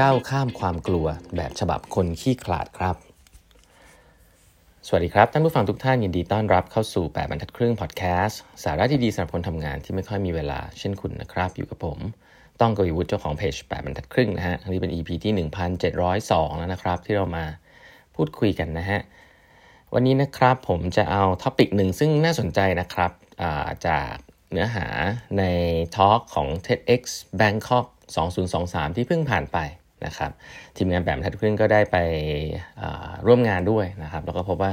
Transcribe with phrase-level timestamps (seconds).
[0.00, 2.96] ก้าวข้ามความกลัวแบบฉบับคนขี้ขลาดครับ
[4.86, 11.98] สวัสดีครับ ท่านผู้ฟังทุกท่านยินดีต้อนรับเข้าสู่ 8บรรทัดครึ่งพอดแคสต์สาระที่ดีสำหรับคนทำงานที่ไม่ค่อยมีเวลาเช่นคุณนะครับ อยู่กับผม
[12.60, 15.32] ต้องกวีวุฒิเจ้าของเพจ8บรรทัดครึ่งนะฮะนี้เป็น EP ที่
[16.00, 17.44] 1702 แล้วนะครับ ที่เรามา
[18.14, 19.00] พูดคุยกันนะฮะ
[19.94, 23.12] วันนี้นะครับผมจะเอาท็อปิกหนึ่งซึ่งน่าสนใจนะครับ
[23.86, 24.12] จาก
[24.52, 24.86] เนื้อหา
[25.38, 25.44] ใน
[25.96, 27.02] ทอล์กของ TEDx
[27.40, 27.86] Bangkok
[28.40, 29.58] 2023 ที่เพิ่งผ่านไป
[30.06, 30.30] นะครับ
[30.76, 31.96] ทีมงานแบบทัดครึ่งก็ได้ไป
[33.26, 34.72] ร่วมงานด้วยนะครับ แล้วก็พบว่า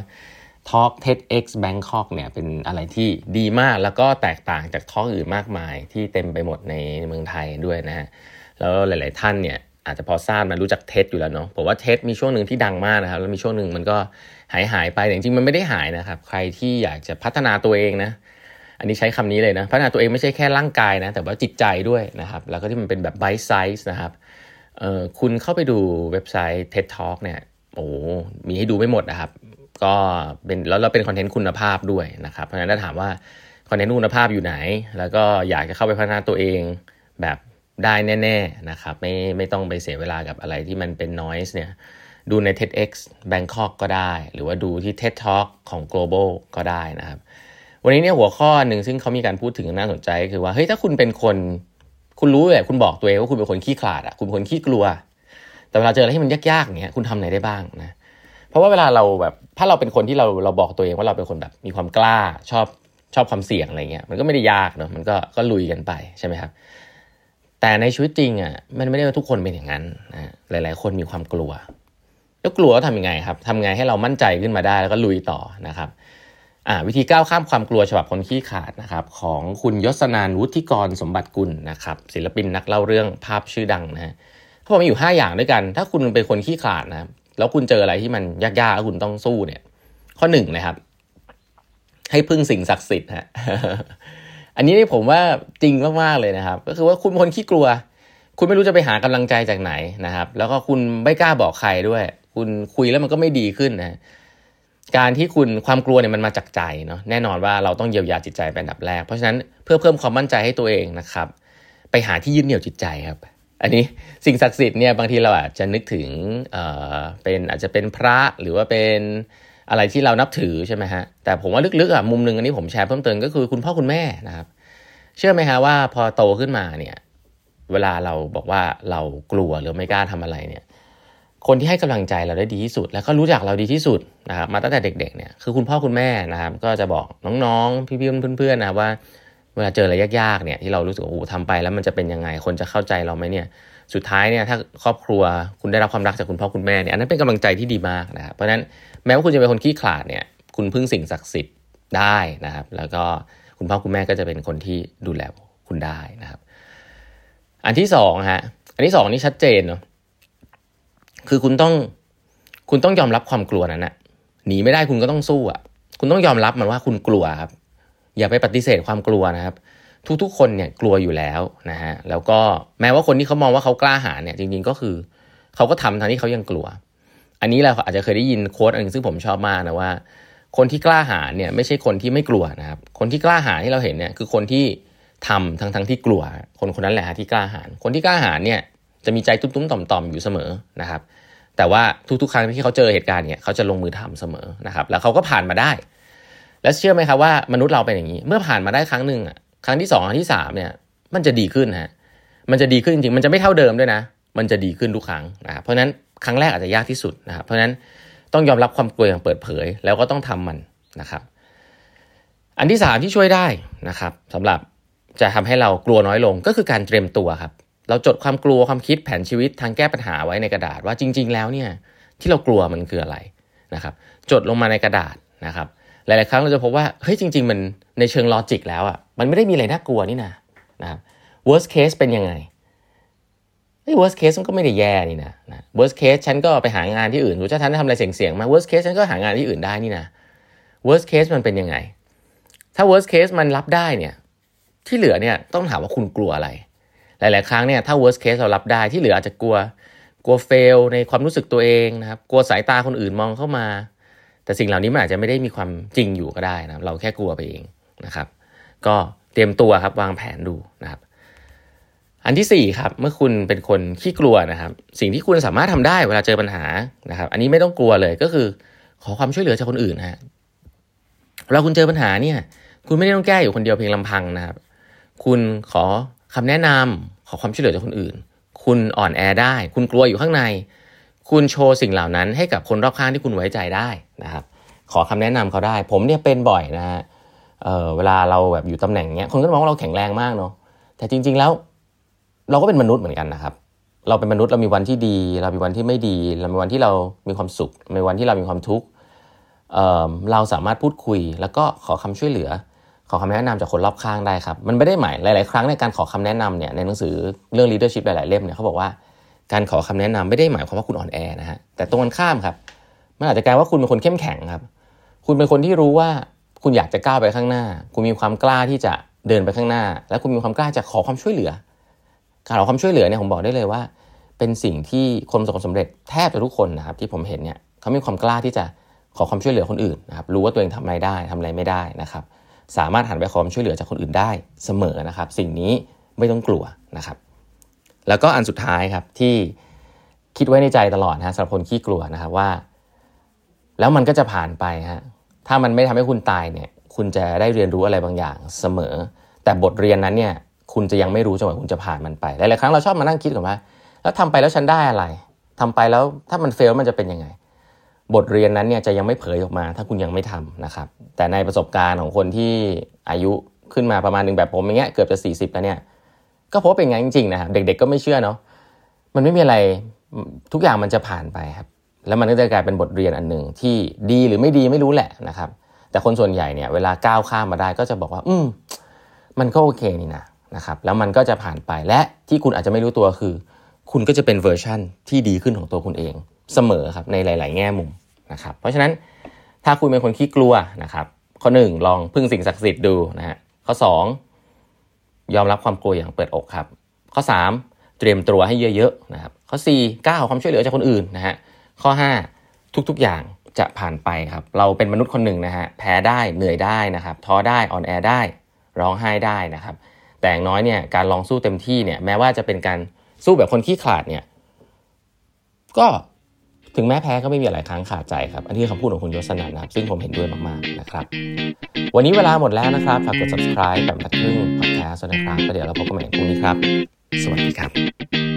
[0.70, 6.76] Talk TEDx Bangkok เนี่ยเป็นอะไรที่ดีมากแล้วก็แตกต่างจากทอกอื่นมากมาย ที่เต็มไปหมดใน
[7.08, 8.08] เมืองไทยด้วยนะฮะ
[8.60, 13.98] แล้วหลาย ๆ ท่านเนี่ยอาจจะพอทราบมารู้จักเท็ดอยู่แล้วเนาะผมว่าเท็ดมีช่วงหนึ่งที่ดังมากนะครับ แล้วมีช่วงหนึ่งมันก็
[14.54, 18.12] หายหายไปแต่จริงๆมันไม่ได้หายนะครับ ใครที่อยากจะพัฒนาตัวเองนะ
[18.80, 24.12] อันนี้ใช้คำนี้เลยนะ พัฒนาตัวเองไม่ใช่แค่ร่างกายนะ แต่ว่าจิตใจด้วยนะครับ แล้วก็ที่มันเป็นแบบ bite-size นะครับ
[25.20, 25.78] คุณเข้าไปดู
[26.12, 27.40] เว็บไซต์ TED Talk เนี่ย
[27.76, 27.88] โอ้
[28.48, 29.32] มีให้ดูไม่หมดนะครับ
[29.84, 29.96] ก็
[30.46, 33.10] เป็นแล้วเราเป็นคอนเทนต์คุณภาพด้วยนะครับ เพราะฉะนั้นถ้าถามว่า
[33.70, 34.56] คอนเทนต์คุณภาพอยู่ไหน
[34.98, 36.60] แล้วก็อยากจะเข้าไปพัฒนาตัวเอง
[37.22, 37.38] แบบ
[37.84, 41.70] ได้แน่ ๆนะครับ ไม่ไม่ต้องไปเสียเวลากับอะไรที่มันเป็น noise เนี่ย
[42.32, 42.92] ดูใน TEDx
[43.32, 47.20] Bangkok ก็ได้ หรือว่าดูที่ TED Talk ของ Global ก็ได้นะครับ
[47.84, 51.38] วันนี้เนี่ยหัวข้อหนึ่งซึ่งเขามีการพูดถึงน่าสนใจ คือว่าเฮ้ยถ้าคุณเป็นคน
[52.22, 54.84] คุณรู้เลยคุณบอกตัวเองว่าคุณเป็นคนขี้ขลาดอะคุณเป็นคนขี้กลัว
[55.70, 57.92] แต่เวลาเจออะไรที่มันยากๆอย่างเงี้ยคุณทำไหนได้บ้างนะ
[58.50, 62.20] เพราะว่าเวลาเราแบบถ้าเราเป็นคนที่เราเราบอกตัวเองว่าเราเป็นคนแบบมีความกล้า
[62.52, 62.66] ชอบ
[63.16, 66.52] ชอบความเสี่ยงอะไรเงี้ยมันก็ไม่ได้ยากเนาะมันก็ก็ลุยกันไปใช่ไหมครับ
[67.62, 69.84] แต่ในชีวิตจริงอะมันไม่ได้ว่าทุกคนเป็นอย่างนั้น
[70.14, 71.52] นะหลาย ๆ คนมีความกลัว
[72.42, 75.90] แล้วกลัวทำยังไงครับทำไงให้เรามั่นใจขึ้นมาได้แล้วก็ลุยต่อนะครับ
[76.88, 84.14] วิธีก้าวข้ามความกลัวฉบับคนขี้ขาดนะครับของคุณยศนานวุฒิกรสมบัติกุลนะครับศิลปินนักเล่าเรื่องภาพชื่อดังนะ
[84.62, 87.08] เขาบอกมีอยู่ 5 อย่างด้วยกัน ถ้าคุณเป็นคนขี้ขาดนะ
[87.38, 89.62] แล้วคุณเจออะไรที่มันยากๆแล้วคุณต้องสู้เนี่ย
[90.20, 90.76] ข้อหนึ่งนะครับ
[92.12, 93.26] ให้พึ่งสิ่งศักดิ์สิทธิ์ฮะ
[94.58, 95.22] อันนี้นี่ผมว่า
[95.62, 97.66] จริงมากๆเลยนะครับ ก็คือว่าคุณเป็นคนขี้กลัว
[98.38, 99.72] คุณไม่รู้จะไปหากำลังใจจากไหน
[100.06, 102.04] นะครับ แล้วก็คุณไม่กล้าบอกใครด้วย
[102.36, 103.98] คุณคุยแล้วมันก็ไม่ดีขึ้นนะ
[104.98, 111.28] การที่คุณความกลัวเนี่ยมันมาจากใจเนาะแน่นอนว่าเราต้องเยียวยาจิตใจเป็นอันดับแรก เพราะฉะนั้นเพื่อเพิ่มความมั่นใจให้ตัวเองนะครับ
[111.92, 113.18] ไปหาที่ยึดเหนี่ยวจิตใจครับ
[113.62, 113.84] อันนี้
[114.26, 116.08] สิ่งศักดิ์สิทธิ์เนี่ยบางทีเราอาจจะนึกถึง
[116.52, 116.64] เอ่
[116.96, 119.00] อเป็นอาจจะเป็นพระหรือว่าเป็น
[119.70, 124.48] อะไรที่เรานับถือใช่ไหมฮะแต่ผมว่าลึกๆอะมุมหนึ่งอันนี้ผมแชร์เพิ่มเติมก็คือคุณพ่อคุณแม่นะครับ
[125.18, 126.96] เชื่อไหมฮะว่าพอโตขึ้นมาเนี่ย
[127.72, 128.62] เวลาเราบอกว่า
[128.92, 130.64] เรากลัวหรือไม่กล้าทำอะไรเนี่ย
[131.48, 137.06] คนที่ให้กำลังใจเราได้ดีที่สุด แล้วก็รู้จักเราดีที่สุดนะครับมาตั้งแต่เด็กๆเนี่ยคือคุณพ่อคุณแม่นะครับก็จะบอก
[137.46, 138.90] น้องๆ พี่ๆเพื่อนๆนะว่า
[139.56, 143.46] เวลาเจออะไรยากๆเนี่ยที่เรารู้สึกว่าโอ้ทำไปแล้วมันจะเป็นยังไงคนจะเข้าใจเราไหมเนี่ย
[143.94, 145.24] สุดท้ายเนี่ยถ้าครอบครัว
[145.62, 148.62] คุณได้รับความรักจากคุณพ่อคุณแม่เนี่ยอันนั้นเป็นกำลังใจที่ดีมากนะครับเพราะฉะนั้น
[149.06, 150.24] แม้ว่าคุณจะเป็นคนขี้ขลาดเนี่ย
[150.56, 151.56] คุณพึ่งสิ่งศักดิ์สิทธิ์
[151.98, 153.04] ได้นะครับ แล้วก็
[153.58, 154.78] คุณพ่อคุณแม่ก็จะเป็นคนที่
[155.08, 155.22] ดูแล
[155.68, 156.40] คุณได้นะครับ
[157.66, 158.42] อันที่สองฮะ
[158.76, 159.82] อันที่สองนี่ชัดเจนเนาะ
[161.30, 161.74] คือคุณต้อง
[162.70, 163.94] คุณต้องยอมรับความกลัวนั้นนะ
[164.48, 165.60] หนีไม่ได้คุณก็ต้องสู้อะ
[166.00, 167.50] คุณต้องยอมรับมันว่าคุณกลัวครับ
[168.18, 169.56] อย่าไปปฏิเสธความกลัวนะครับ
[170.22, 172.40] ทุกๆคนเนี่ยกลัวอยู่แล้วนะฮะแล้วก็
[172.82, 174.96] แม้ว่าคนที่เขามองว่าเขากล้าหาญเนี่ยจริงๆก็คือ
[175.56, 176.66] เขาก็ทำทั้งที่เขายังกลัว
[177.42, 179.92] อันนี้เราอาจจะเคยได้ยินโค้ดอันนึงซึ่งผมชอบมากนะว่า
[180.58, 184.66] คนที่กล้าหาญเนี่ยไม่ใช่คนที่ไม่กลัวนะครับ คนที่กล้าหาญที่เราเห็นเนี่ยคือคนที่
[185.28, 186.22] ทำทั้งทั้งที่กลัว
[186.60, 188.60] คนคนนั้นแหละที่กล้าหาญคนที่กล้าหาญเนี่ย
[189.06, 190.50] จะมีใจตุ้มๆต่อมๆอยู่เสมอ
[190.82, 191.02] นะครับ
[191.58, 191.84] แต่ว่า
[192.22, 195.72] ทุกๆ ครั้งที่เขาเจอเหตุการณ์เนี่ยเขาจะลงมือทำเสมอนะครับ แล้วเขาก็ผ่านมาได้
[196.64, 200.72] และเชื่อไหมครับว่ามนุษย์เราเป็นอย่างนี้ เมื่อผ่านมาได้ครั้งหนึ่งอะครั้งที่สองครั้งที่สามเนี่ย
[201.16, 201.90] มันจะดีขึ้นฮะ
[202.52, 204.02] มันจะดีขึ้นจริงๆมันจะไม่เท่าเดิมด้วยนะ
[204.38, 205.90] มันจะดีขึ้นทุกครั้งนะครับเพราะนั้น
[206.26, 207.72] ครั้งแรกอาจจะยากที่สุดนะครับ เพราะนั้น
[208.34, 210.58] ต้องยอมรับความกลัวอย่างเปิดเผย แล้วก็ต้องทำมัน
[211.02, 211.22] นะครับ
[212.60, 213.46] อันที่สามที่ช่วยได้
[213.90, 214.60] นะครับสำหรับ
[215.22, 217.52] จะทำให้เรากลัวน้อยลงก็คือการเตรียมตัวครับ
[217.90, 221.70] เราจดความกลัวความคิดแผนชีวิตทางแก้ปัญหาไว้ในกระดาษว่าจริง ๆ แล้วเนี่ย
[222.20, 223.18] ที่เรากลัวมันคืออะไร
[223.76, 223.94] นะครับ
[224.32, 225.16] จดลงมาในกระดาษ
[225.48, 225.68] นะครับ
[226.08, 227.60] หลาย ๆ ครั้งเราจะพบว่าเฮ้ยจริง ๆ มัน
[228.00, 230.32] ในเชิงลอจิกแล้วอะมันไม่ได้มีอะไรน่ากลัวนี่นะ
[230.82, 231.00] นะครับ
[231.50, 232.32] worst case เป็นยังไง
[233.84, 240.06] เฮ้ worst case มันก็ไม่ได้แย่นี่นะนะ worst case ฉันก็ไปหางานที่อื่นหรือถ้าฉันทำอะไรเสี่ยงๆมา worst case ฉันก็หางานที่อื่นได้นี่นะ
[240.88, 241.76] worst case มันเป็นยังไง
[242.76, 244.14] ถ้า worst case มันรับได้เนี่ย
[244.88, 246.50] ที่เหลือเนี่ยต้องถามว่าคุณกลัวอะไร
[247.22, 249.56] หลาย ๆ ครั้งเนี่ยถ้า worst case เรารับได้ที่เหลืออาจจะกลัว
[250.26, 253.66] กลัวเฟลในความรู้สึกตัวเองนะครับ กลัวสายตาคนอื่นมองเข้ามา
[254.46, 257.62] แต่สิ่งเหล่านี้มันอาจจะไม่ได้มีความจริงอยู่ก็ได้นะเราแค่กลัวไปเอง
[258.06, 258.28] นะครับ
[258.88, 258.96] ก็
[259.34, 261.00] เตรียมตัวครับวางแผนดูนะครับ
[262.26, 266.64] อันที่4ครับเมื่อคุณเป็นคนขี้กลัวนะครับ สิ่งที่คุณสามารถทำได้เวลาเจอปัญหา
[267.12, 268.48] นะครับ อันนี้ไม่ต้องกลัวเลยก็คือ
[269.04, 270.20] ขอความช่วยเหลือจากคนอื่นนะฮะ
[271.46, 272.38] เวลาคุณเจอปัญหาเนี่ย
[272.88, 274.56] คุณไม่ได้ต้องแก้อยู่คนเดียวเพียงลำพังนะครับ
[275.26, 275.40] คุณ
[275.72, 275.84] ขอ
[276.36, 278.16] คำแนะนำขอความช่วยเหลือจากคนอื่น
[278.64, 280.42] คุณอ่อนแอได้ คุณกลัวอยู่ข้างใน
[281.30, 283.90] คุณโชว์สิ่งเหล่านั้นให้กับคนรอบข้างที่คุณไว้ใจได้
[284.24, 284.44] นะครับ
[284.92, 287.02] ขอคำแนะนำเขาได้ ผมเนี่ยเป็นบ่อยนะฮะ
[287.64, 290.52] เเวลาเราแบบอยู่ตำแหน่งเนี้ยคนก็มองว่าเราแข็งแรงมากเนาะ
[290.98, 291.52] แต่จริง ๆแล้ว
[292.52, 293.54] เราก็เป็นมนุษย์เหมือนกันนะครับ
[294.08, 296.92] เราเป็นมนุษย์เรามีวันที่ดี เรามีวันที่ไม่ดี เรามีวันที่เรา
[297.28, 298.86] มีความสุข มีวันที่เรามีความทุกข์
[299.74, 302.50] เเราสามารถพูดคุย แล้วก็ขอคำช่วยเหลือ
[303.12, 307.14] ขอคำแนะนำจากคนรอบข้างได้ครับ มันไม่ได้หมายหลาย ๆ ครั้งในการขอคำแนะนำเนี่ยในหนังสือ
[307.54, 308.88] เรื่อง leadership หลาย ๆ เล่มเนี่ยเขาบอกว่า
[309.52, 312.56] การขอคำแนะนำไม่ได้หมายความว่าคุณอ่อนแอนะฮะแต่ตรงกันข้ามครับ
[313.20, 314.62] มันอาจจะกลายว่าคุณเป็นคนเข้มแข็งครับ
[315.26, 316.10] คุณเป็นคนที่รู้ว่า
[316.64, 317.64] คุณอยากจะก้าวไปข้างหน้า
[317.94, 318.94] คุณมีความกล้าที่จะ
[319.28, 321.52] เดินไปข้างหน้า และคุณมีความกล้าจะขอความช่วยเหลือ
[322.48, 323.82] การขอความช่วยเหลือเนี่ยผมบอกได้เลยว่า
[324.38, 328.64] เป็นสิ่งที่คนประสบความสำเร็จแทบจะทุกคนนะครับที่ผมเห็นเนี่ยเขามีความกล้าที่จะ
[329.18, 332.24] ขอความช่วยเหลือคนอื่นนะครับรู้ว่าตัวเองทำอะไรได้ทำอะไรไม่ได้นะครับ
[332.78, 334.30] สามารถหันไปขอความช่วยเหลือจากคนอื่นได้
[334.66, 335.72] เสมอนะครับ สิ่งนี้
[336.18, 336.64] ไม่ต้องกลัว
[336.98, 337.18] นะครับ
[338.08, 339.36] แล้วก็อันสุดท้ายครับที่
[340.38, 342.50] คิดไว้ในใจตลอดนะสำหรับคนขี้กลัวนะครับว่า
[343.80, 345.02] แล้วมันก็จะผ่านไปฮะ
[345.48, 348.94] ถ้ามันไม่ทำให้คุณตายเนี่ย คุณจะได้เรียนรู้อะไรบางอย่างเสมอ
[349.44, 350.34] แต่บทเรียนนั้นเนี่ย
[350.74, 353.58] คุณจะยังไม่รู้จนกว่าคุณจะผ่านมันไปหลายๆครั้งเราชอบมานั่งคิดกันว่า
[354.04, 355.06] แล้วทำไปแล้วฉันได้อะไร
[355.60, 357.26] ทำไปแล้วถ้ามันเฟลมันจะเป็นยังไง
[358.16, 362.54] บทเรียนนั้นเนี่ยจะยังไม่เผยออกมา ถ้าคุณยังไม่ทำนะครับ แต่ในประสบการณ์ของคนที่
[363.10, 363.32] อายุ
[363.74, 365.78] ขึ้นมาประมาณหนึ่งแบบผมอย่างเงี้ยเกือบจะ 40แล้วเนี่ย
[366.54, 368.38] ก็พบเป็นไงจริงๆนะครับเด็ก ๆก็ไม่เชื่อเนาะ
[369.16, 369.56] มันไม่มีอะไร
[370.54, 371.68] ทุกอย่างมันจะผ่านไปครับ
[372.08, 373.76] แล้วมันก็จะกลายเป็นบทเรียนอันหนึ่งที่
[374.12, 375.50] ดีหรือไม่ดีไม่รู้แหละนะครับ
[375.92, 378.46] แต่คนส่วนใหญ่เนี่ยเวลาก้าวข้ามมาได้ก็จะบอกว่า อืม
[379.40, 380.24] มันก็โอเคนี่นะ
[380.56, 382.00] นะครับ แล้วมันก็จะผ่านไปและ
[382.30, 383.34] ที่คุณอาจจะไม่รู้ตัวคือ
[383.92, 384.80] คุณก็จะเป็นเวอร์ชั่น
[385.10, 386.14] ที่ดีขึ้นของตัวคุณเอง
[386.54, 387.90] เสมอครับในหลาย ๆ แง่มุม
[388.34, 388.92] นะครับเพราะฉะนั้น
[389.66, 391.06] ถ้าคุณเป็นคนขี้กลัวนะครับ
[391.42, 393.36] ข้อ 1 ลองพึ่งสิ่งศักดิ์สิทธิ์ดูนะฮะ
[393.66, 393.76] ข้อ
[394.56, 396.66] 2 ยอมรับความกลัวอย่างเปิดอกครับ
[397.14, 397.22] ข้อ
[397.62, 401.36] 3 เตรียมตัวให้เยอะๆนะครับข้อ 4 ก้าวความช่วยเหลือจากคนอื่นนะฮะ
[401.82, 401.92] ข้อ
[402.38, 403.22] 5 ทุกๆอย่าง
[403.60, 408.22] จะผ่านไปครับ เราเป็นมนุษย์คนหนึ่งนะฮะแพ้ได้เหนื่อยได้นะครับท้อได้อ่อนแอได้
[408.80, 409.76] ร้องไห้ได้นะครับ
[410.20, 412.80] แต่อย่างน้อยเนี่ยการลองสู้เต็มที่เนี่ยแม้ว่าจะเป็นการ
[413.26, 414.24] สู้แบบคนขี้ขลาดเนี่ย
[415.78, 415.88] ก็
[416.76, 421.06] ถึงแม้แพ้ก็ไม่มีอะไรค้างขาดใจครับ อันนี้คำพูดของคุณยศนันนะครับ ซึ่งผมเห็นด้วยมากๆนะครับ
[421.96, 426.56] วันนี้เวลาหมดแล้วนะครับ ฝากกด subscribe กับทักครึ่งพอดแคสต์นะครับแล้วเดี๋ยวเราพบกันใหม่พรุ่งนี้ครับ
[427.24, 428.31] สวัสดีครับ